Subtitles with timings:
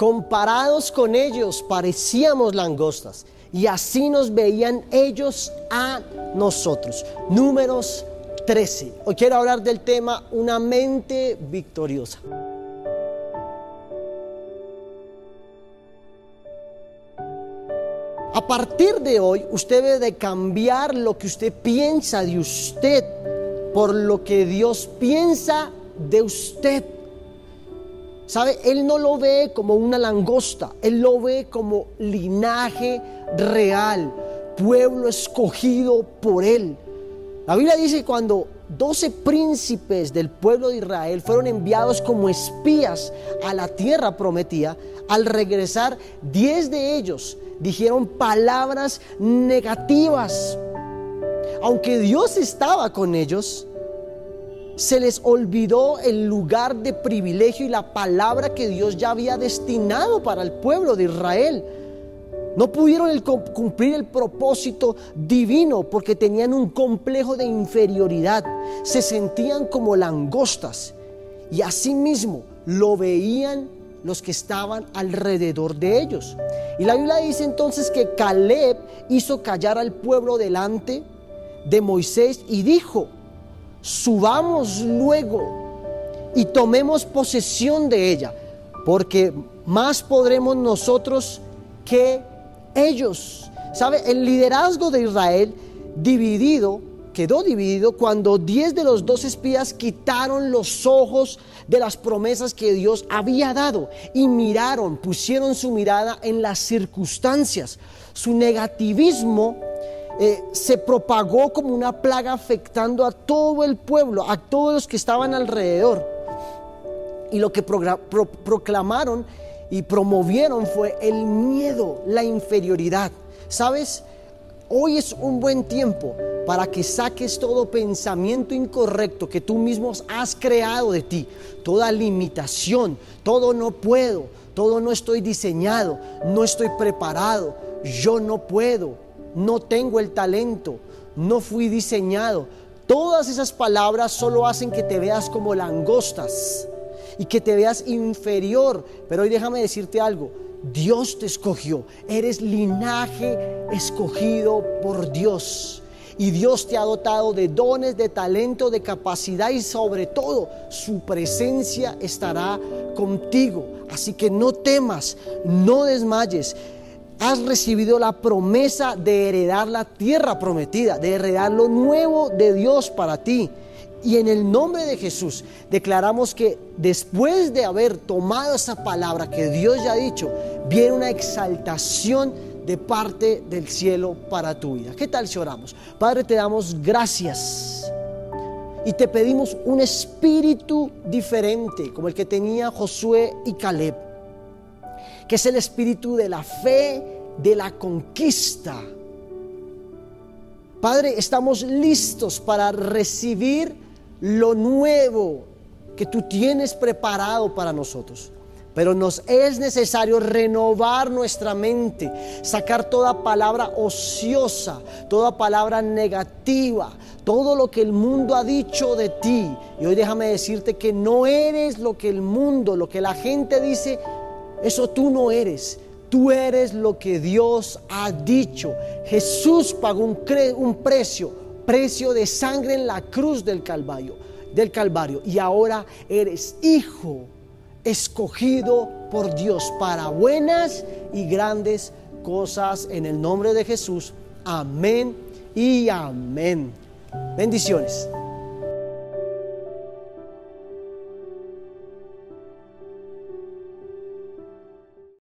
[0.00, 6.00] Comparados con ellos parecíamos langostas y así nos veían ellos a
[6.34, 7.04] nosotros.
[7.28, 8.06] Números
[8.46, 8.94] 13.
[9.04, 12.18] Hoy quiero hablar del tema una mente victoriosa.
[18.32, 23.04] A partir de hoy, usted debe de cambiar lo que usted piensa de usted
[23.74, 26.99] por lo que Dios piensa de usted.
[28.30, 28.60] ¿Sabe?
[28.62, 33.02] Él no lo ve como una langosta, Él lo ve como linaje
[33.36, 34.14] real,
[34.56, 36.76] pueblo escogido por Él.
[37.48, 43.12] La Biblia dice que cuando doce príncipes del pueblo de Israel fueron enviados como espías
[43.42, 44.76] a la tierra prometida,
[45.08, 50.56] al regresar, diez de ellos dijeron palabras negativas.
[51.62, 53.66] Aunque Dios estaba con ellos,
[54.76, 60.22] se les olvidó el lugar de privilegio y la palabra que Dios ya había destinado
[60.22, 61.64] para el pueblo de Israel.
[62.56, 63.16] No pudieron
[63.54, 68.44] cumplir el propósito divino porque tenían un complejo de inferioridad.
[68.82, 70.94] Se sentían como langostas
[71.50, 73.68] y asimismo lo veían
[74.02, 76.36] los que estaban alrededor de ellos.
[76.78, 81.02] Y la Biblia dice entonces que Caleb hizo callar al pueblo delante
[81.66, 83.08] de Moisés y dijo,
[83.80, 88.34] subamos luego y tomemos posesión de ella,
[88.84, 89.32] porque
[89.66, 91.40] más podremos nosotros
[91.84, 92.20] que
[92.74, 93.50] ellos.
[93.74, 94.02] ¿Sabe?
[94.10, 95.54] El liderazgo de Israel
[95.96, 96.80] dividido,
[97.12, 102.72] quedó dividido cuando diez de los dos espías quitaron los ojos de las promesas que
[102.72, 107.78] Dios había dado y miraron, pusieron su mirada en las circunstancias.
[108.12, 109.56] Su negativismo
[110.22, 114.96] eh, se propagó como una plaga afectando a todo el pueblo, a todos los que
[114.96, 116.06] estaban alrededor.
[117.32, 119.24] Y lo que proclamaron
[119.70, 123.10] y promovieron fue el miedo, la inferioridad.
[123.48, 124.02] ¿Sabes?
[124.68, 126.14] Hoy es un buen tiempo
[126.46, 131.26] para que saques todo pensamiento incorrecto que tú mismo has creado de ti,
[131.64, 137.54] toda limitación, todo no puedo, todo no estoy diseñado, no estoy preparado,
[138.02, 140.76] yo no puedo, no tengo el talento,
[141.16, 142.46] no fui diseñado.
[142.86, 146.66] Todas esas palabras solo hacen que te veas como langostas
[147.18, 148.84] y que te veas inferior.
[149.08, 150.30] Pero hoy déjame decirte algo,
[150.62, 153.38] Dios te escogió, eres linaje
[153.72, 155.82] escogido por Dios.
[156.18, 161.00] Y Dios te ha dotado de dones, de talento, de capacidad y sobre todo su
[161.00, 162.60] presencia estará
[162.94, 163.64] contigo.
[163.90, 166.54] Así que no temas, no desmayes
[167.20, 172.90] has recibido la promesa de heredar la tierra prometida, de heredar lo nuevo de Dios
[172.90, 173.50] para ti.
[174.02, 179.50] Y en el nombre de Jesús declaramos que después de haber tomado esa palabra que
[179.50, 180.30] Dios ya ha dicho,
[180.70, 182.32] viene una exaltación
[182.64, 184.92] de parte del cielo para tu vida.
[184.96, 185.76] ¿Qué tal si oramos?
[185.98, 187.92] Padre, te damos gracias
[188.86, 194.09] y te pedimos un espíritu diferente como el que tenía Josué y Caleb
[195.30, 197.00] que es el espíritu de la fe,
[197.38, 198.82] de la conquista.
[200.80, 203.72] Padre, estamos listos para recibir
[204.20, 205.44] lo nuevo
[205.96, 208.32] que tú tienes preparado para nosotros.
[208.74, 212.10] Pero nos es necesario renovar nuestra mente,
[212.42, 216.90] sacar toda palabra ociosa, toda palabra negativa,
[217.22, 219.48] todo lo que el mundo ha dicho de ti.
[219.80, 223.60] Y hoy déjame decirte que no eres lo que el mundo, lo que la gente
[223.60, 224.00] dice,
[224.62, 225.78] eso tú no eres.
[226.08, 228.74] Tú eres lo que Dios ha dicho.
[229.06, 231.30] Jesús pagó un, precio,
[231.64, 234.16] precio de sangre en la cruz del Calvario,
[234.52, 235.22] del Calvario.
[235.24, 237.26] Y ahora eres hijo
[237.84, 241.92] escogido por Dios para buenas y grandes
[242.24, 244.12] cosas en el nombre de Jesús.
[244.44, 245.16] Amén
[245.54, 246.72] y amén.
[247.36, 248.08] Bendiciones.